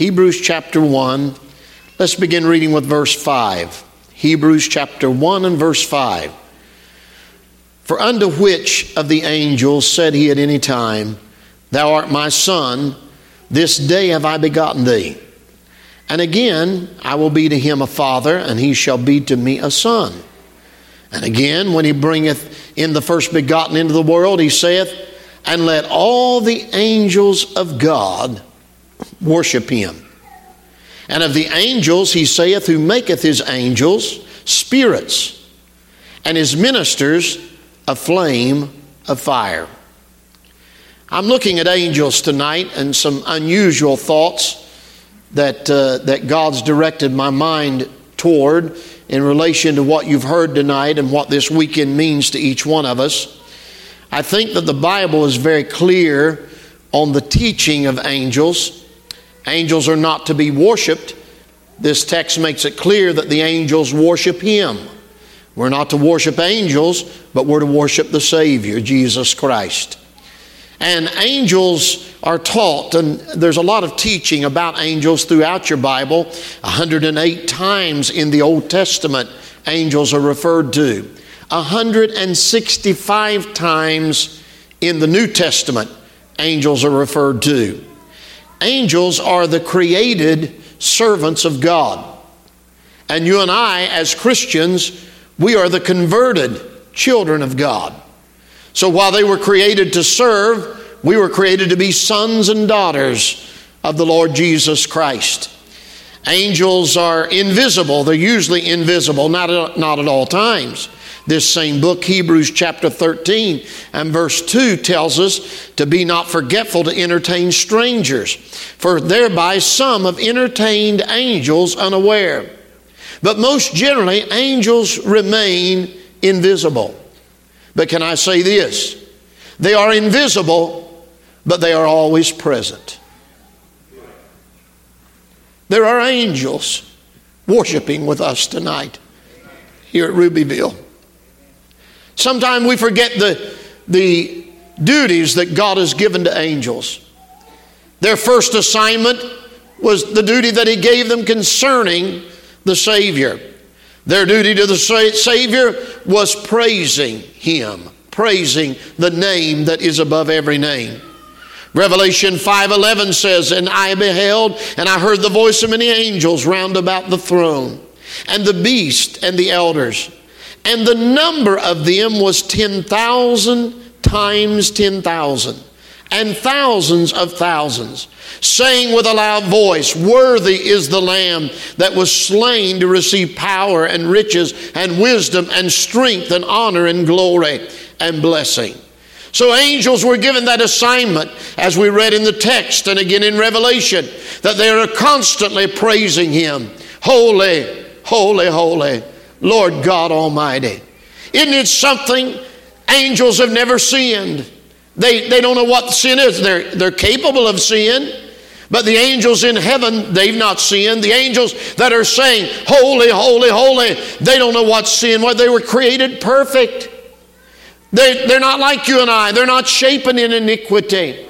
[0.00, 1.34] Hebrews chapter 1.
[1.98, 3.84] Let's begin reading with verse 5.
[4.14, 6.32] Hebrews chapter 1 and verse 5.
[7.82, 11.18] For unto which of the angels said he at any time,
[11.70, 12.96] Thou art my son,
[13.50, 15.20] this day have I begotten thee?
[16.08, 19.58] And again, I will be to him a father, and he shall be to me
[19.58, 20.14] a son.
[21.12, 24.90] And again, when he bringeth in the first begotten into the world, he saith,
[25.44, 28.40] And let all the angels of God
[29.20, 30.06] worship him.
[31.08, 35.36] And of the angels, he saith, Who maketh his angels spirits,
[36.24, 37.38] and his ministers
[37.88, 38.70] a flame
[39.08, 39.66] of fire.
[41.08, 44.56] I'm looking at angels tonight and some unusual thoughts
[45.32, 48.76] that, uh, that God's directed my mind toward
[49.08, 52.86] in relation to what you've heard tonight and what this weekend means to each one
[52.86, 53.40] of us.
[54.12, 56.48] I think that the Bible is very clear
[56.92, 58.79] on the teaching of angels.
[59.46, 61.14] Angels are not to be worshiped.
[61.78, 64.76] This text makes it clear that the angels worship Him.
[65.56, 67.02] We're not to worship angels,
[67.34, 69.98] but we're to worship the Savior, Jesus Christ.
[70.78, 76.24] And angels are taught, and there's a lot of teaching about angels throughout your Bible.
[76.60, 79.28] 108 times in the Old Testament,
[79.66, 81.02] angels are referred to.
[81.48, 84.40] 165 times
[84.80, 85.90] in the New Testament,
[86.38, 87.84] angels are referred to.
[88.62, 92.18] Angels are the created servants of God.
[93.08, 95.08] And you and I, as Christians,
[95.38, 96.60] we are the converted
[96.92, 97.94] children of God.
[98.72, 103.46] So while they were created to serve, we were created to be sons and daughters
[103.82, 105.50] of the Lord Jesus Christ.
[106.26, 108.04] Angels are invisible.
[108.04, 110.88] They're usually invisible, not at, not at all times.
[111.30, 116.82] This same book, Hebrews chapter 13 and verse 2, tells us to be not forgetful
[116.82, 122.50] to entertain strangers, for thereby some have entertained angels unaware.
[123.22, 127.00] But most generally, angels remain invisible.
[127.76, 129.00] But can I say this?
[129.60, 131.06] They are invisible,
[131.46, 132.98] but they are always present.
[135.68, 136.92] There are angels
[137.46, 138.98] worshiping with us tonight
[139.92, 140.89] here at Rubyville.
[142.20, 143.56] Sometimes we forget the,
[143.88, 147.08] the duties that God has given to angels.
[148.00, 149.22] Their first assignment
[149.80, 152.22] was the duty that He gave them concerning
[152.64, 153.40] the Savior.
[154.06, 160.58] Their duty to the Savior was praising Him, praising the name that is above every
[160.58, 161.00] name.
[161.72, 166.76] Revelation 5:11 says, "And I beheld, and I heard the voice of many angels round
[166.76, 167.80] about the throne,
[168.26, 170.10] and the beast and the elders,
[170.64, 175.58] and the number of them was 10,000 times 10,000,
[176.10, 178.08] and thousands of thousands."
[178.40, 183.86] saying with a loud voice, Worthy is the Lamb that was slain to receive power
[183.86, 187.68] and riches and wisdom and strength and honor and glory
[187.98, 188.74] and blessing.
[189.32, 193.38] So angels were given that assignment, as we read in the text and again in
[193.38, 194.08] Revelation,
[194.42, 196.68] that they are constantly praising Him.
[197.02, 199.02] Holy, holy, holy,
[199.40, 200.82] Lord God Almighty.
[201.32, 202.38] Isn't it something
[202.88, 204.50] angels have never sinned?
[204.96, 206.40] They, they don't know what sin is.
[206.40, 208.28] They're, they're capable of sin.
[208.70, 211.02] But the angels in heaven, they've not sinned.
[211.02, 215.36] The angels that are saying, Holy, holy, holy, they don't know what sin was.
[215.36, 216.88] They were created perfect.
[217.92, 221.26] They, they're not like you and I, they're not shapen in iniquity.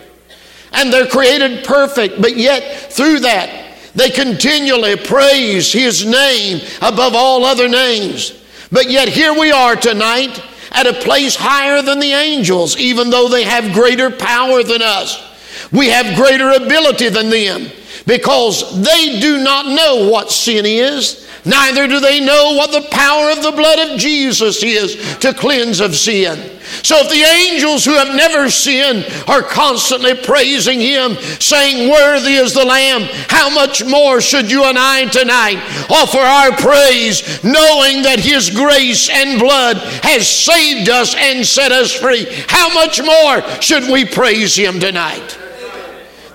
[0.72, 7.44] And they're created perfect, but yet through that, they continually praise His name above all
[7.44, 8.40] other names.
[8.72, 10.42] But yet here we are tonight
[10.72, 15.26] at a place higher than the angels, even though they have greater power than us.
[15.72, 17.70] We have greater ability than them
[18.06, 21.28] because they do not know what sin is.
[21.44, 25.80] Neither do they know what the power of the blood of Jesus is to cleanse
[25.80, 26.58] of sin.
[26.82, 32.54] So if the angels who have never sinned are constantly praising Him, saying, Worthy is
[32.54, 35.58] the Lamb, how much more should you and I tonight
[35.90, 41.92] offer our praise, knowing that His grace and blood has saved us and set us
[41.92, 42.26] free?
[42.48, 45.39] How much more should we praise Him tonight?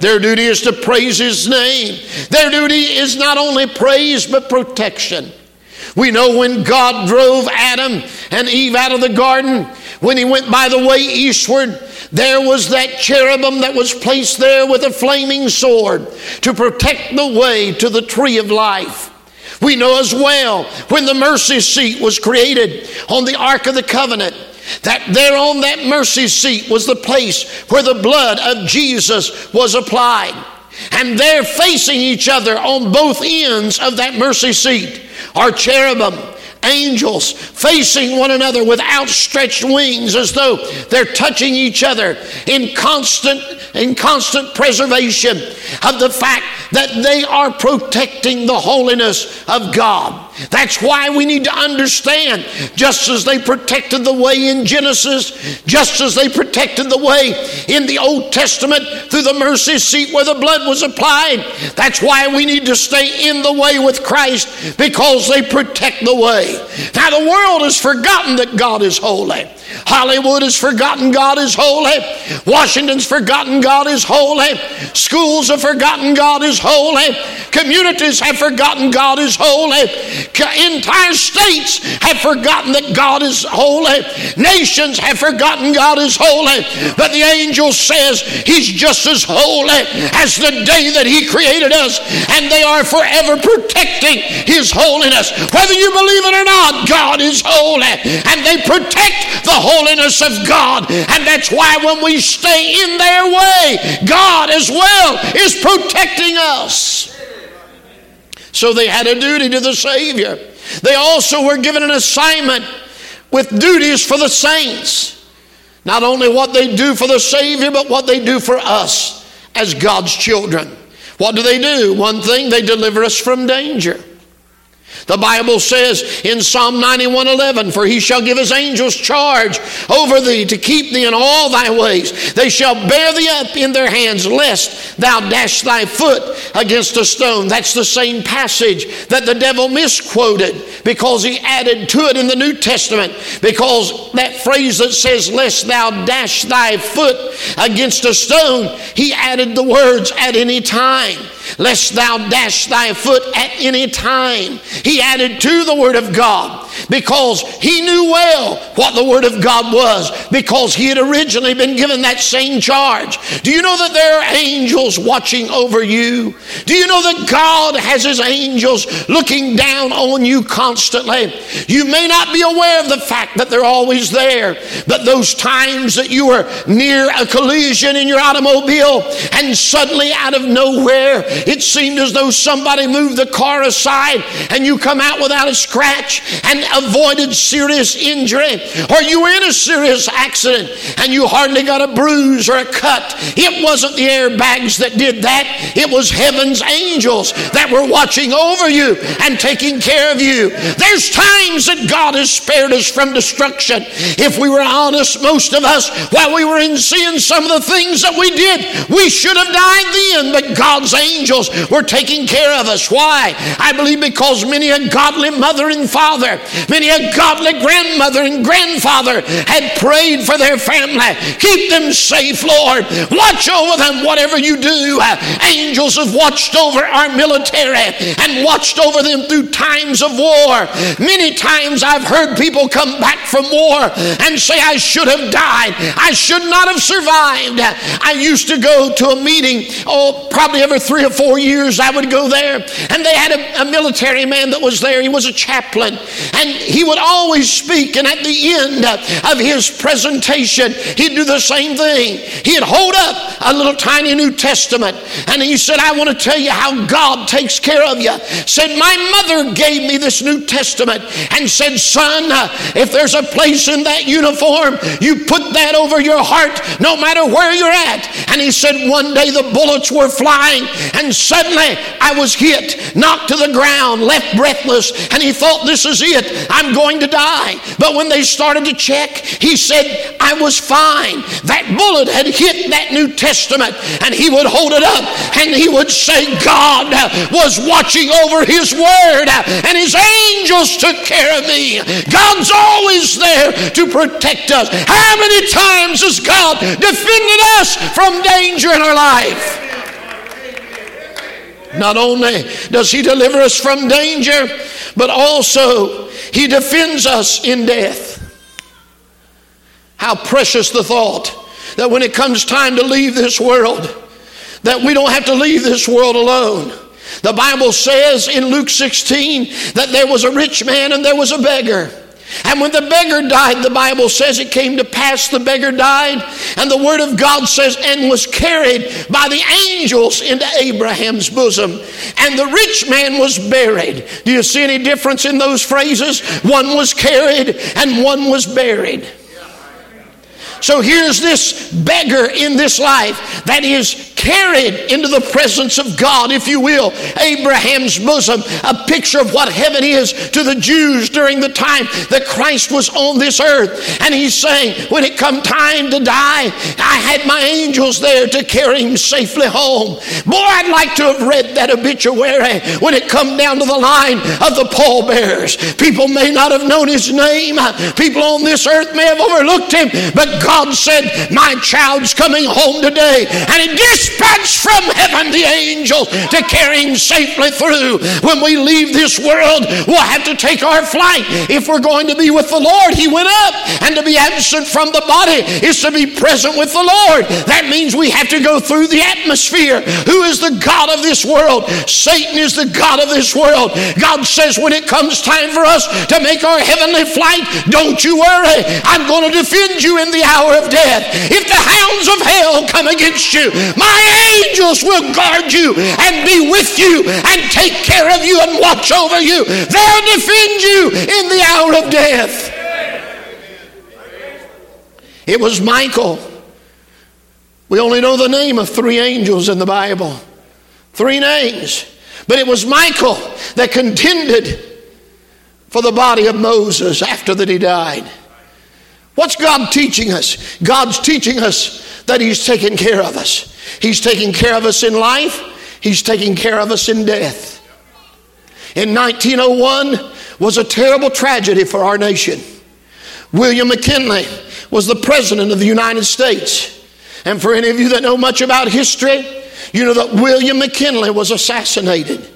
[0.06, 2.00] Their duty is to praise His name.
[2.30, 5.32] Their duty is not only praise, but protection.
[5.96, 9.64] We know when God drove Adam and Eve out of the garden,
[10.02, 11.70] when He went by the way eastward,
[12.12, 16.08] there was that cherubim that was placed there with a flaming sword
[16.42, 19.12] to protect the way to the tree of life.
[19.60, 23.82] We know as well when the mercy seat was created on the Ark of the
[23.82, 24.36] Covenant
[24.84, 29.76] that there on that mercy seat was the place where the blood of Jesus was
[29.76, 30.34] applied.
[30.92, 35.02] And they're facing each other on both ends of that mercy seat
[35.36, 36.36] are cherubim
[36.66, 40.58] angels facing one another with outstretched wings as though
[40.90, 42.18] they're touching each other
[42.48, 43.42] in constant
[43.76, 45.38] in constant preservation
[45.84, 50.25] of the fact that they are protecting the holiness of God.
[50.50, 52.46] That's why we need to understand
[52.76, 57.34] just as they protected the way in Genesis, just as they protected the way
[57.68, 61.46] in the Old Testament through the mercy seat where the blood was applied.
[61.76, 66.16] That's why we need to stay in the way with Christ because they protect the
[66.16, 66.54] way.
[66.96, 69.50] Now, the world has forgotten that God is holy.
[69.88, 71.98] Hollywood has forgotten God is holy.
[72.46, 74.56] Washington's forgotten God is holy.
[74.94, 77.16] Schools have forgotten God is holy.
[77.52, 80.25] Communities have forgotten God is holy.
[80.34, 84.04] Entire states have forgotten that God is holy.
[84.36, 86.64] Nations have forgotten God is holy.
[86.98, 89.86] But the angel says he's just as holy
[90.20, 92.00] as the day that he created us.
[92.36, 95.32] And they are forever protecting his holiness.
[95.54, 97.96] Whether you believe it or not, God is holy.
[98.28, 100.90] And they protect the holiness of God.
[100.92, 107.15] And that's why when we stay in their way, God as well is protecting us.
[108.56, 110.40] So they had a duty to the Savior.
[110.82, 112.64] They also were given an assignment
[113.30, 115.30] with duties for the saints.
[115.84, 119.74] Not only what they do for the Savior, but what they do for us as
[119.74, 120.70] God's children.
[121.18, 121.96] What do they do?
[121.96, 124.02] One thing, they deliver us from danger.
[125.08, 129.60] The Bible says in Psalm 91 11, For he shall give his angels charge
[129.90, 132.34] over thee to keep thee in all thy ways.
[132.34, 137.06] They shall bear thee up in their hands, lest thou dash thy foot against a
[137.06, 137.48] stone.
[137.48, 142.36] That's the same passage that the devil misquoted because he added to it in the
[142.36, 143.14] New Testament.
[143.42, 149.56] Because that phrase that says, Lest thou dash thy foot against a stone, he added
[149.56, 151.18] the words at any time
[151.58, 154.60] lest thou dash thy foot at any time.
[154.84, 159.42] He added to the Word of God because he knew well what the Word of
[159.42, 163.18] God was because he had originally been given that same charge.
[163.42, 166.36] Do you know that there are angels watching over you?
[166.66, 171.34] Do you know that God has his angels looking down on you constantly?
[171.68, 174.56] You may not be aware of the fact that they're always there,
[174.88, 179.02] but those times that you were near a collision in your automobile
[179.34, 184.66] and suddenly out of nowhere it seemed as though somebody moved the car aside and
[184.66, 189.54] you come out without a scratch and avoided serious injury, or you were in a
[189.54, 190.70] serious accident
[191.00, 193.16] and you hardly got a bruise or a cut.
[193.38, 198.70] It wasn't the airbags that did that, it was heaven's angels that were watching over
[198.70, 200.50] you and taking care of you.
[200.50, 203.84] There's times that God has spared us from destruction.
[204.18, 207.68] If we were honest, most of us, while we were in sin, some of the
[207.68, 212.60] things that we did, we should have died then, but God's angels were taking care
[212.60, 212.90] of us.
[212.90, 213.34] Why?
[213.60, 219.22] I believe because many a godly mother and father Many a godly grandmother and grandfather
[219.22, 221.16] had prayed for their family.
[221.40, 222.86] Keep them safe, Lord.
[223.12, 225.00] Watch over them, whatever you do.
[225.02, 225.16] Uh,
[225.54, 230.68] angels have watched over our military and watched over them through times of war.
[231.00, 233.92] Many times I've heard people come back from war
[234.22, 235.74] and say, I should have died.
[235.98, 237.60] I should not have survived.
[238.04, 241.92] I used to go to a meeting, oh, probably every three or four years I
[241.92, 242.56] would go there.
[242.90, 245.02] And they had a, a military man that was there.
[245.02, 245.98] He was a chaplain.
[246.34, 248.86] And he would always speak, and at the end
[249.32, 252.18] of his presentation, he'd do the same thing.
[252.44, 254.98] He'd hold up a little tiny New Testament,
[255.28, 258.18] and he said, I want to tell you how God takes care of you.
[258.46, 262.24] Said, My mother gave me this New Testament and said, Son,
[262.76, 267.26] if there's a place in that uniform, you put that over your heart no matter
[267.26, 268.08] where you're at.
[268.32, 273.30] And he said, One day the bullets were flying, and suddenly I was hit, knocked
[273.30, 276.26] to the ground, left breathless, and he thought, This is it.
[276.50, 277.56] I'm going to die.
[277.80, 281.22] But when they started to check, he said, I was fine.
[281.46, 285.06] That bullet had hit that New Testament, and he would hold it up
[285.38, 286.92] and he would say, God
[287.32, 291.82] was watching over his word, and his angels took care of me.
[292.10, 294.70] God's always there to protect us.
[294.72, 299.65] How many times has God defended us from danger in our life?
[301.78, 304.48] Not only does He deliver us from danger,
[304.96, 308.22] but also He defends us in death.
[309.98, 311.34] How precious the thought
[311.78, 314.04] that when it comes time to leave this world,
[314.64, 316.72] that we don't have to leave this world alone.
[317.22, 321.32] The Bible says in Luke 16 that there was a rich man and there was
[321.32, 321.92] a beggar.
[322.46, 326.24] And when the beggar died, the Bible says it came to pass the beggar died,
[326.58, 331.72] and the Word of God says, and was carried by the angels into Abraham's bosom.
[332.18, 334.08] And the rich man was buried.
[334.24, 336.22] Do you see any difference in those phrases?
[336.42, 339.08] One was carried, and one was buried.
[340.62, 346.32] So here's this beggar in this life that is carried into the presence of God,
[346.32, 351.40] if you will, Abraham's bosom, a picture of what heaven is to the Jews during
[351.40, 354.02] the time that Christ was on this earth.
[354.02, 358.44] And he's saying, when it come time to die, I had my angels there to
[358.44, 360.00] carry him safely home.
[360.26, 364.18] Boy, I'd like to have read that obituary when it come down to the line
[364.42, 365.76] of the pallbearers.
[365.76, 367.58] People may not have known his name.
[367.96, 372.82] People on this earth may have overlooked him, but God said, my child's coming home
[372.82, 373.26] today.
[373.26, 377.98] And he dispatched from heaven the angels to carry him safely through.
[378.22, 381.26] When we leave this world, we'll have to take our flight.
[381.50, 383.54] If we're going to be with the Lord, he went up.
[383.82, 387.26] And to be absent from the body is to be present with the Lord.
[387.50, 389.82] That means we have to go through the atmosphere.
[390.06, 391.66] Who is the God of this world?
[391.90, 393.72] Satan is the God of this world.
[393.98, 398.18] God says when it comes time for us to make our heavenly flight, don't you
[398.18, 398.62] worry.
[398.86, 401.08] I'm going to defend you in the hour of death.
[401.32, 404.00] If the hounds of hell come against you, my
[404.44, 408.92] angels will guard you and be with you and take care of you and watch
[408.92, 409.46] over you.
[409.46, 412.52] They'll defend you in the hour of death.
[415.26, 416.20] It was Michael.
[417.70, 420.20] We only know the name of three angels in the Bible.
[420.94, 421.92] Three names.
[422.28, 423.16] But it was Michael
[423.56, 424.60] that contended
[425.70, 428.10] for the body of Moses after that he died.
[429.16, 430.58] What's God teaching us?
[430.62, 433.54] God's teaching us that He's taking care of us.
[433.82, 437.54] He's taking care of us in life, He's taking care of us in death.
[438.76, 442.42] In 1901 was a terrible tragedy for our nation.
[443.32, 444.26] William McKinley
[444.70, 446.84] was the President of the United States.
[447.24, 449.26] And for any of you that know much about history,
[449.74, 452.30] you know that William McKinley was assassinated.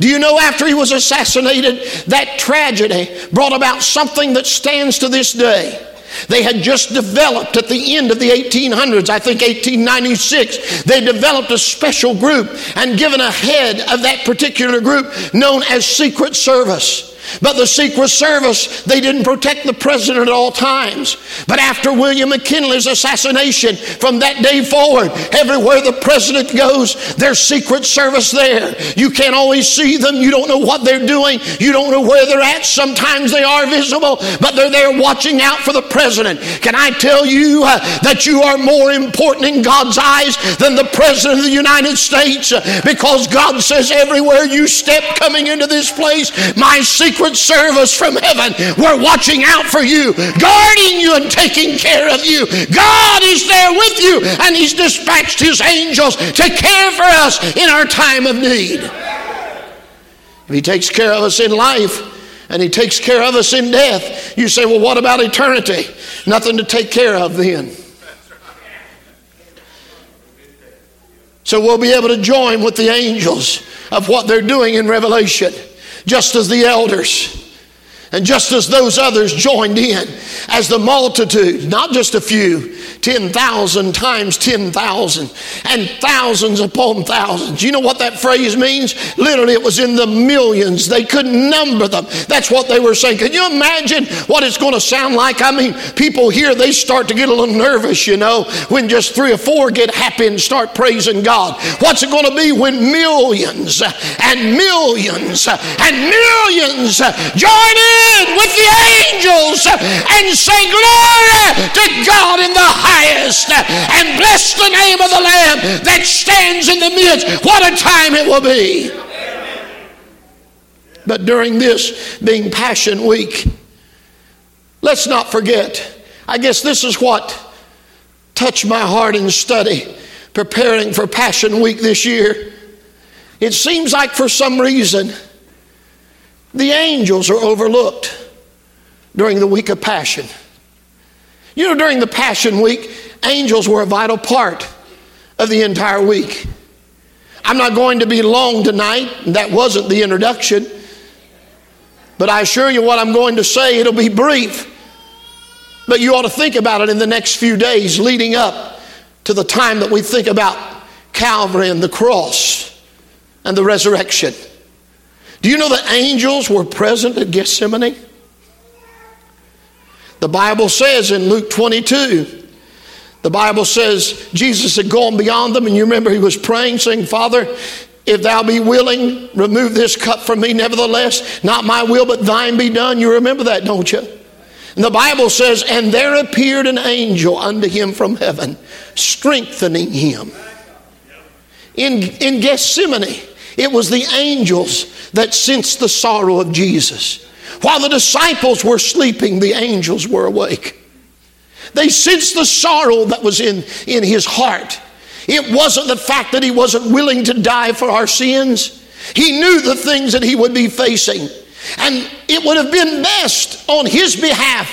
[0.00, 5.08] Do you know after he was assassinated, that tragedy brought about something that stands to
[5.08, 5.93] this day?
[6.28, 11.50] They had just developed at the end of the 1800s, I think 1896, they developed
[11.50, 17.13] a special group and given a head of that particular group known as Secret Service.
[17.40, 21.16] But the Secret Service, they didn't protect the president at all times.
[21.46, 27.84] But after William McKinley's assassination, from that day forward, everywhere the president goes, there's Secret
[27.84, 28.74] Service there.
[28.96, 30.16] You can't always see them.
[30.16, 31.40] You don't know what they're doing.
[31.60, 32.64] You don't know where they're at.
[32.64, 36.40] Sometimes they are visible, but they're there watching out for the president.
[36.60, 40.88] Can I tell you uh, that you are more important in God's eyes than the
[40.92, 42.52] president of the United States?
[42.84, 48.16] because God says everywhere you step coming into this place, my secret secret service from
[48.16, 48.54] heaven.
[48.76, 52.46] We're watching out for you, guarding you, and taking care of you.
[52.74, 57.68] God is there with you, and He's dispatched His angels to care for us in
[57.68, 58.80] our time of need.
[58.80, 62.10] If He takes care of us in life,
[62.50, 64.36] and He takes care of us in death.
[64.36, 65.86] You say, well, what about eternity?
[66.26, 67.74] Nothing to take care of then.
[71.44, 75.52] So we'll be able to join with the angels of what they're doing in Revelation
[76.06, 77.43] just as the elders
[78.14, 80.06] and just as those others joined in,
[80.48, 85.32] as the multitude, not just a few, 10,000 times 10,000,
[85.64, 87.60] and thousands upon thousands.
[87.60, 88.94] You know what that phrase means?
[89.18, 90.88] Literally, it was in the millions.
[90.88, 92.06] They couldn't number them.
[92.28, 93.18] That's what they were saying.
[93.18, 95.42] Can you imagine what it's going to sound like?
[95.42, 99.16] I mean, people here, they start to get a little nervous, you know, when just
[99.16, 101.60] three or four get happy and start praising God.
[101.80, 106.98] What's it going to be when millions and millions and millions
[107.34, 108.03] join in?
[108.36, 108.70] With the
[109.06, 115.22] angels and say, Glory to God in the highest, and bless the name of the
[115.22, 117.44] Lamb that stands in the midst.
[117.44, 118.90] What a time it will be.
[121.06, 123.46] But during this being Passion Week,
[124.80, 127.38] let's not forget, I guess this is what
[128.34, 129.94] touched my heart in study
[130.32, 132.52] preparing for Passion Week this year.
[133.40, 135.12] It seems like for some reason,
[136.54, 138.30] the angels are overlooked
[139.16, 140.26] during the week of Passion.
[141.54, 142.90] You know, during the Passion Week,
[143.24, 144.68] angels were a vital part
[145.38, 146.46] of the entire week.
[147.44, 150.66] I'm not going to be long tonight, that wasn't the introduction.
[152.16, 154.70] But I assure you what I'm going to say, it'll be brief.
[155.86, 158.80] But you ought to think about it in the next few days leading up
[159.24, 160.56] to the time that we think about
[161.12, 162.82] Calvary and the cross
[163.44, 164.32] and the resurrection.
[165.44, 167.94] Do you know that angels were present at Gethsemane?
[170.20, 172.48] The Bible says in Luke 22,
[173.20, 177.04] the Bible says Jesus had gone beyond them, and you remember he was praying, saying,
[177.04, 177.42] Father,
[178.06, 180.54] if thou be willing, remove this cup from me.
[180.54, 182.98] Nevertheless, not my will, but thine be done.
[182.98, 183.98] You remember that, don't you?
[184.76, 188.56] And the Bible says, And there appeared an angel unto him from heaven,
[188.94, 190.32] strengthening him.
[191.74, 197.24] In, in Gethsemane, it was the angels that sensed the sorrow of Jesus.
[197.60, 200.80] While the disciples were sleeping, the angels were awake.
[201.72, 204.80] They sensed the sorrow that was in, in his heart.
[205.26, 208.82] It wasn't the fact that he wasn't willing to die for our sins.
[209.14, 211.28] He knew the things that he would be facing.
[211.78, 214.68] And it would have been best on his behalf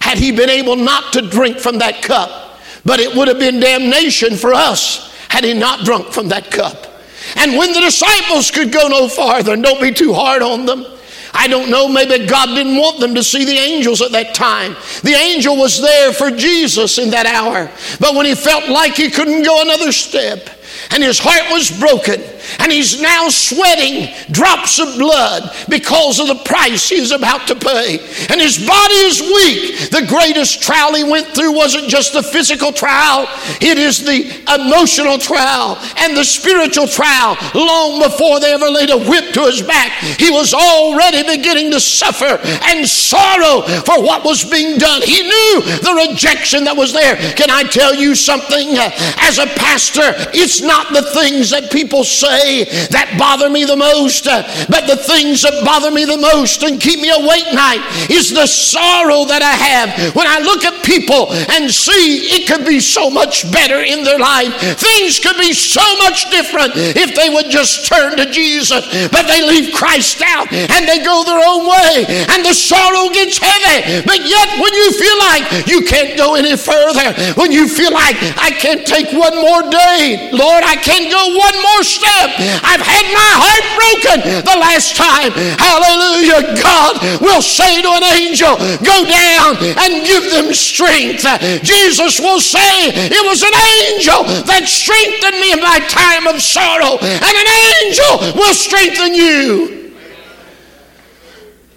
[0.00, 2.58] had he been able not to drink from that cup.
[2.84, 6.89] But it would have been damnation for us had he not drunk from that cup.
[7.36, 10.84] And when the disciples could go no farther, and don't be too hard on them,
[11.32, 14.76] I don't know, maybe God didn't want them to see the angels at that time.
[15.02, 17.70] The angel was there for Jesus in that hour.
[18.00, 20.50] But when he felt like he couldn't go another step,
[20.90, 22.20] and his heart was broken,
[22.58, 27.98] and he's now sweating drops of blood because of the price he's about to pay.
[28.30, 29.90] And his body is weak.
[29.90, 33.28] The greatest trial he went through wasn't just the physical trial,
[33.60, 37.36] it is the emotional trial and the spiritual trial.
[37.54, 41.80] Long before they ever laid a whip to his back, he was already beginning to
[41.80, 45.02] suffer and sorrow for what was being done.
[45.02, 47.16] He knew the rejection that was there.
[47.34, 48.76] Can I tell you something?
[49.20, 53.76] As a pastor, it's not the things that people say say that bother me the
[53.76, 58.32] most, but the things that bother me the most and keep me awake night is
[58.32, 62.80] the sorrow that I have when I look at people and see it could be
[62.80, 64.52] so much better in their life.
[64.80, 69.44] Things could be so much different if they would just turn to Jesus, but they
[69.44, 74.02] leave Christ out and they go their own way, and the sorrow gets heavy.
[74.06, 78.16] But yet, when you feel like you can't go any further, when you feel like
[78.38, 82.19] I can't take one more day, Lord, I can't go one more step,
[82.62, 85.32] I've had my heart broken the last time.
[85.56, 86.56] Hallelujah.
[86.60, 91.24] God will say to an angel, Go down and give them strength.
[91.62, 96.98] Jesus will say, It was an angel that strengthened me in my time of sorrow,
[97.00, 97.50] and an
[97.84, 99.94] angel will strengthen you.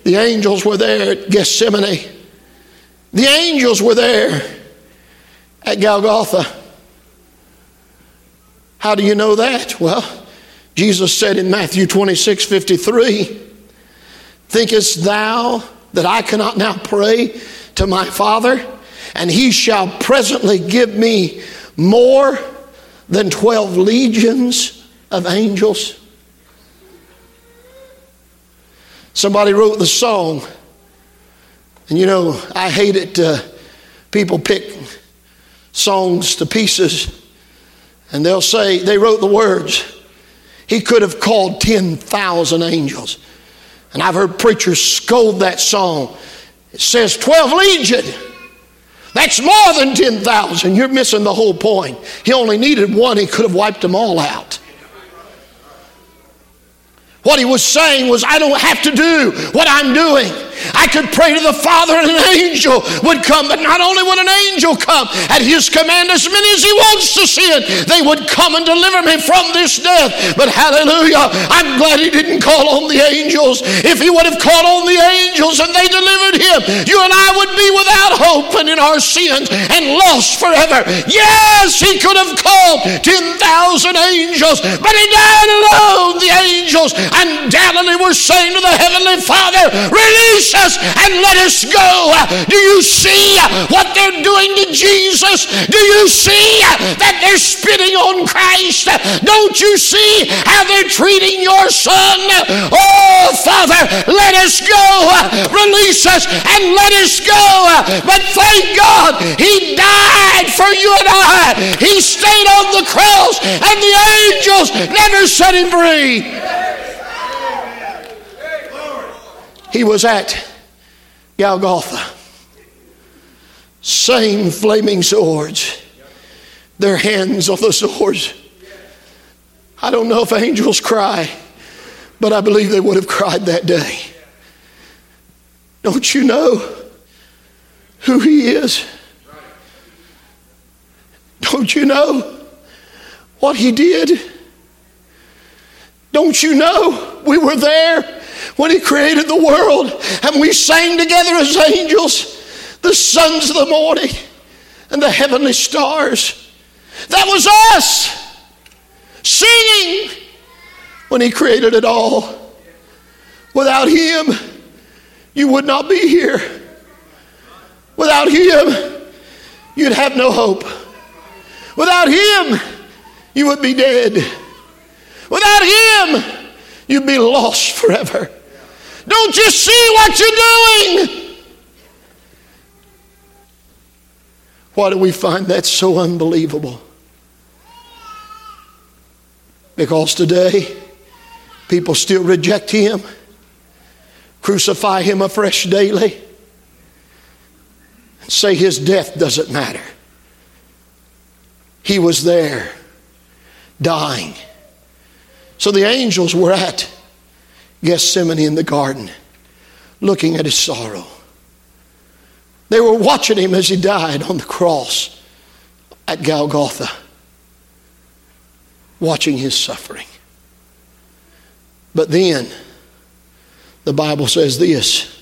[0.03, 2.09] The angels were there at Gethsemane.
[3.13, 4.41] The angels were there
[5.61, 6.45] at Golgotha.
[8.79, 9.79] How do you know that?
[9.79, 10.03] Well,
[10.75, 13.23] Jesus said in Matthew 26 53,
[14.47, 17.39] Thinkest thou that I cannot now pray
[17.75, 18.65] to my Father,
[19.15, 21.43] and he shall presently give me
[21.77, 22.37] more
[23.09, 25.99] than 12 legions of angels?
[29.13, 30.41] Somebody wrote the song,
[31.89, 33.19] and you know, I hate it.
[33.19, 33.39] Uh,
[34.09, 34.75] people pick
[35.71, 37.23] songs to pieces,
[38.11, 40.02] and they'll say, they wrote the words.
[40.73, 43.19] He could have called 10,000 angels.
[43.93, 46.17] And I've heard preachers scold that song.
[46.71, 48.05] It says 12 legion.
[49.13, 50.75] That's more than 10,000.
[50.75, 51.99] You're missing the whole point.
[52.25, 54.59] He only needed one, he could have wiped them all out.
[57.23, 60.27] What he was saying was, I don't have to do what I'm doing.
[60.75, 64.19] I could pray to the Father and an angel would come, but not only would
[64.19, 68.27] an angel come at his command, as many as he wants to send, they would
[68.27, 70.35] come and deliver me from this death.
[70.35, 73.63] But hallelujah, I'm glad he didn't call on the angels.
[73.87, 77.29] If he would have called on the angels and they delivered him, you and I
[77.39, 80.83] would be without hope and in our sins and lost forever.
[81.07, 83.39] Yes, he could have called 10,000
[84.11, 86.19] angels, but he died alone.
[86.19, 91.89] The angels undoubtedly were saying to the Heavenly Father, Release us and let us go.
[92.49, 93.37] Do you see
[93.69, 95.45] what they're doing to Jesus?
[95.67, 96.61] Do you see
[96.99, 98.89] that they're spitting on Christ?
[99.23, 102.19] Don't you see how they're treating your son?
[102.73, 104.85] Oh, Father, let us go.
[105.53, 107.45] Release us and let us go.
[108.07, 111.77] But thank God he died for you and I.
[111.79, 113.95] He stayed on the cross and the
[114.31, 116.72] angels never set him free.
[119.73, 120.47] He was at
[121.35, 122.13] Golgotha.
[123.81, 125.81] Same flaming swords,
[126.77, 128.35] their hands on the swords.
[129.81, 131.27] I don't know if angels cry,
[132.19, 133.99] but I believe they would have cried that day.
[135.81, 136.75] Don't you know
[138.01, 138.85] who He is?
[141.41, 142.45] Don't you know
[143.39, 144.21] what He did?
[146.11, 148.12] Don't you know we were there
[148.55, 149.91] when He created the world
[150.23, 152.41] and we sang together as angels.
[152.83, 154.09] the sons of the morning,
[154.91, 156.51] and the heavenly stars.
[157.07, 158.37] That was us
[159.23, 160.11] singing
[161.07, 162.53] when He created it all.
[163.55, 164.27] Without Him,
[165.33, 166.39] you would not be here.
[167.95, 169.07] Without Him,
[169.75, 170.63] you'd have no hope.
[171.77, 172.59] Without Him,
[173.33, 174.13] you would be dead.
[175.29, 176.41] Without Him,
[176.87, 178.29] you'd be lost forever.
[179.07, 181.35] Don't you see what you're doing?
[184.73, 186.81] Why do we find that so unbelievable?
[189.75, 190.75] Because today,
[191.67, 193.01] people still reject Him,
[194.41, 196.21] crucify Him afresh daily,
[198.21, 199.83] and say His death doesn't matter.
[201.83, 202.71] He was there,
[203.81, 204.33] dying.
[205.57, 206.89] So the angels were at
[207.83, 209.11] Gethsemane in the garden,
[209.99, 211.05] looking at his sorrow.
[212.69, 215.21] They were watching him as he died on the cross
[216.07, 216.89] at Golgotha,
[218.99, 220.07] watching his suffering.
[221.93, 222.47] But then,
[223.83, 225.21] the Bible says this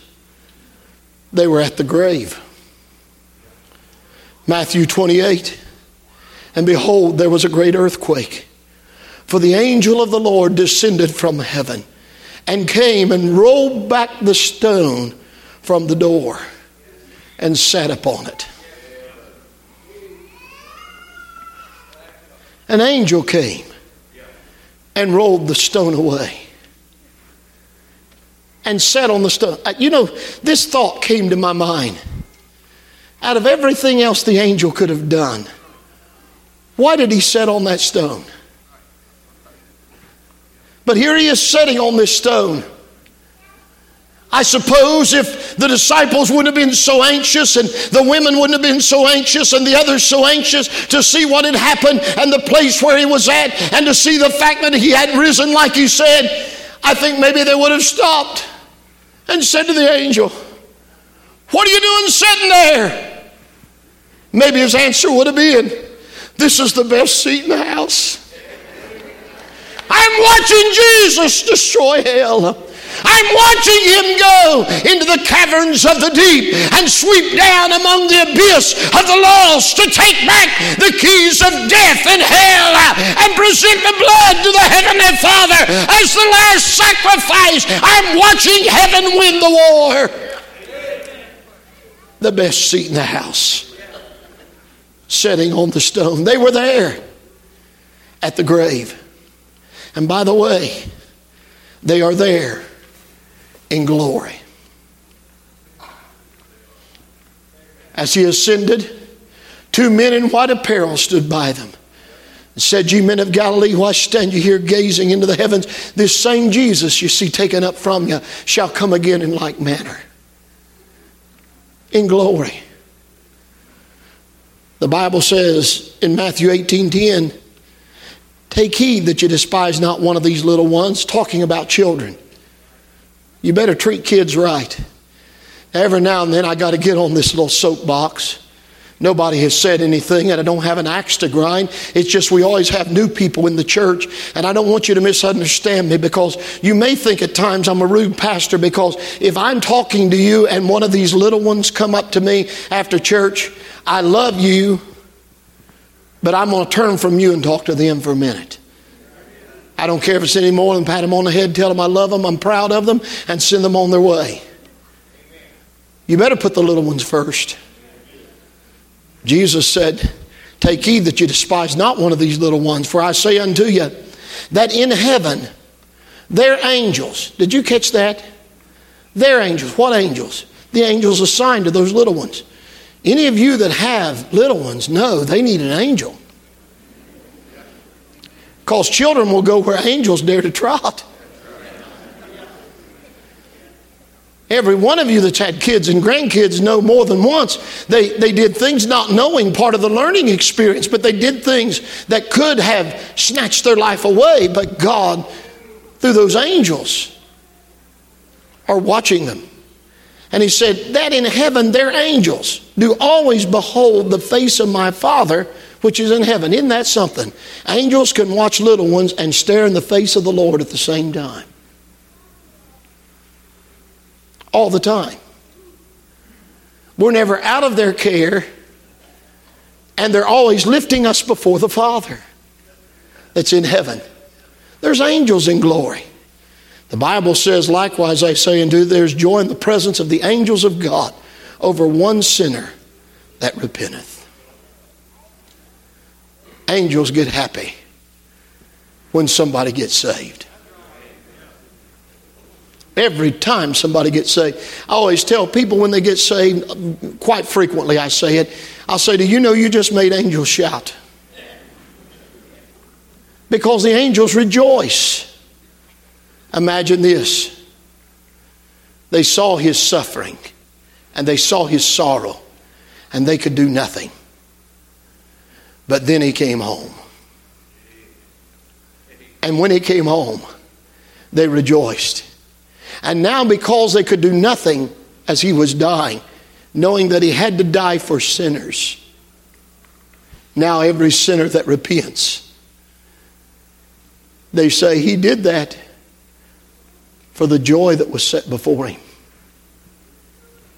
[1.33, 2.39] they were at the grave.
[4.47, 5.59] Matthew 28
[6.55, 8.47] And behold, there was a great earthquake,
[9.25, 11.85] for the angel of the Lord descended from heaven
[12.51, 15.15] and came and rolled back the stone
[15.61, 16.37] from the door
[17.39, 18.45] and sat upon it.
[22.67, 23.63] An angel came
[24.97, 26.41] and rolled the stone away
[28.65, 29.57] and sat on the stone.
[29.65, 30.07] Uh, you know,
[30.43, 32.01] this thought came to my mind.
[33.21, 35.45] Out of everything else the angel could have done,
[36.75, 38.25] why did he sit on that stone?
[40.85, 42.63] But here he is sitting on this stone.
[44.33, 48.61] I suppose if the disciples wouldn't have been so anxious and the women wouldn't have
[48.61, 52.39] been so anxious and the others so anxious to see what had happened and the
[52.39, 55.73] place where he was at and to see the fact that he had risen like
[55.73, 56.49] he said,
[56.81, 58.47] I think maybe they would have stopped
[59.27, 60.29] and said to the angel,
[61.49, 63.31] What are you doing sitting there?
[64.31, 65.69] Maybe his answer would have been,
[66.37, 68.20] This is the best seat in the house.
[70.01, 72.57] I'm watching Jesus destroy hell.
[73.03, 78.21] I'm watching him go into the caverns of the deep and sweep down among the
[78.27, 82.71] abyss of the lost to take back the keys of death and hell
[83.23, 87.65] and present the blood to the Heavenly Father as the last sacrifice.
[87.69, 90.09] I'm watching heaven win the war.
[92.19, 93.73] The best seat in the house,
[95.07, 96.23] sitting on the stone.
[96.23, 97.01] They were there
[98.21, 99.00] at the grave.
[99.95, 100.83] And by the way,
[101.83, 102.63] they are there
[103.69, 104.35] in glory.
[107.93, 108.89] As he ascended,
[109.71, 111.71] two men in white apparel stood by them
[112.53, 115.91] and said, Ye men of Galilee, why stand you here gazing into the heavens?
[115.93, 119.99] This same Jesus you see taken up from you shall come again in like manner.
[121.91, 122.63] In glory.
[124.79, 127.33] The Bible says in Matthew 18 10,
[128.51, 132.17] Take heed that you despise not one of these little ones, talking about children.
[133.41, 134.79] You better treat kids right.
[135.73, 138.45] Every now and then I got to get on this little soapbox.
[138.99, 141.69] Nobody has said anything, and I don't have an axe to grind.
[141.95, 144.95] It's just we always have new people in the church, and I don't want you
[144.95, 149.37] to misunderstand me because you may think at times I'm a rude pastor because if
[149.37, 152.99] I'm talking to you and one of these little ones come up to me after
[152.99, 153.49] church,
[153.87, 154.81] I love you,
[156.23, 158.59] but I'm going to turn from you and talk to them for a minute.
[159.77, 161.79] I don't care if it's any more than pat them on the head, tell them
[161.79, 164.41] I love them, I'm proud of them, and send them on their way.
[166.05, 167.57] You better put the little ones first.
[169.25, 170.11] Jesus said,
[170.59, 173.63] Take heed that you despise not one of these little ones, for I say unto
[173.63, 173.89] you
[174.51, 175.47] that in heaven
[176.31, 178.23] their angels, did you catch that?
[179.15, 179.77] Their angels.
[179.77, 180.45] What angels?
[180.71, 182.43] The angels assigned to those little ones.
[183.03, 186.17] Any of you that have little ones know they need an angel.
[188.59, 191.03] Because children will go where angels dare to trot.
[194.51, 197.85] Every one of you that's had kids and grandkids know more than once.
[197.85, 202.05] They, they did things not knowing part of the learning experience, but they did things
[202.07, 204.49] that could have snatched their life away.
[204.53, 205.25] But God,
[205.99, 207.17] through those angels,
[208.67, 209.41] are watching them.
[210.31, 214.91] And He said, That in heaven their angels do always behold the face of my
[214.91, 215.47] Father
[215.81, 216.53] which is in heaven.
[216.53, 217.33] Isn't that something?
[217.67, 220.77] Angels can watch little ones and stare in the face of the Lord at the
[220.77, 221.45] same time.
[224.53, 225.17] All the time.
[226.97, 228.45] We're never out of their care,
[229.97, 232.19] and they're always lifting us before the Father
[233.33, 234.01] that's in heaven.
[234.81, 236.03] There's angels in glory.
[236.91, 240.23] The Bible says, likewise, I say unto you, there's joy in the presence of the
[240.23, 241.13] angels of God
[241.61, 242.69] over one sinner
[243.39, 244.27] that repenteth.
[246.67, 247.75] Angels get happy
[249.13, 250.45] when somebody gets saved.
[252.97, 254.57] Every time somebody gets saved,
[254.89, 258.51] I always tell people when they get saved, quite frequently I say it,
[258.89, 260.93] I'll say, Do you know you just made angels shout?
[263.49, 265.30] Because the angels rejoice.
[266.53, 267.61] Imagine this
[269.09, 270.37] they saw his suffering
[271.13, 272.39] and they saw his sorrow
[273.13, 274.09] and they could do nothing.
[275.87, 276.93] But then he came home.
[279.43, 280.41] And when he came home,
[281.33, 282.23] they rejoiced.
[283.03, 284.93] And now, because they could do nothing
[285.27, 286.21] as he was dying,
[286.73, 288.97] knowing that he had to die for sinners,
[290.55, 292.53] now every sinner that repents,
[294.53, 295.77] they say he did that
[297.31, 298.99] for the joy that was set before him.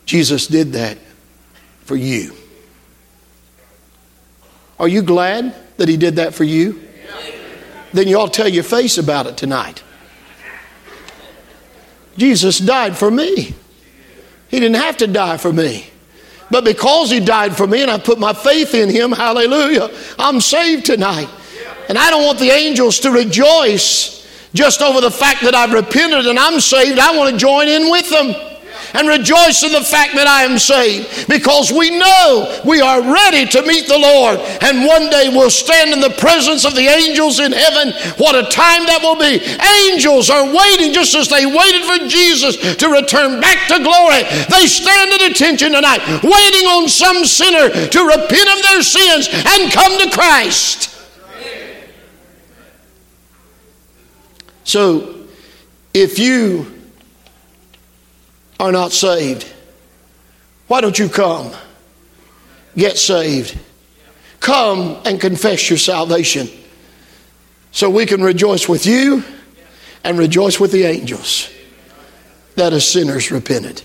[0.05, 0.97] Jesus did that
[1.85, 2.33] for you.
[4.79, 6.81] Are you glad that he did that for you?
[7.93, 9.83] Then you to tell your face about it tonight.
[12.17, 13.55] Jesus died for me.
[14.49, 15.87] He didn't have to die for me.
[16.51, 19.89] But because he died for me and I put my faith in him, hallelujah,
[20.19, 21.29] I'm saved tonight.
[21.89, 24.22] And I don't want the angels to rejoice
[24.53, 26.99] just over the fact that I've repented and I'm saved.
[26.99, 28.35] I want to join in with them
[28.93, 33.45] and rejoice in the fact that I am saved because we know we are ready
[33.49, 37.39] to meet the Lord and one day we'll stand in the presence of the angels
[37.39, 37.93] in heaven.
[38.17, 39.41] What a time that will be.
[39.89, 44.23] Angels are waiting just as they waited for Jesus to return back to glory.
[44.53, 49.73] They stand at attention tonight, waiting on some sinner to repent of their sins and
[49.73, 50.92] come to Christ.
[54.63, 55.25] So,
[55.93, 56.81] if you
[58.59, 59.51] are not saved,
[60.67, 61.51] why don't you come?
[62.75, 63.59] Get saved.
[64.39, 66.49] Come and confess your salvation
[67.71, 69.23] so we can rejoice with you
[70.03, 71.49] and rejoice with the angels
[72.55, 73.83] that as sinners repented.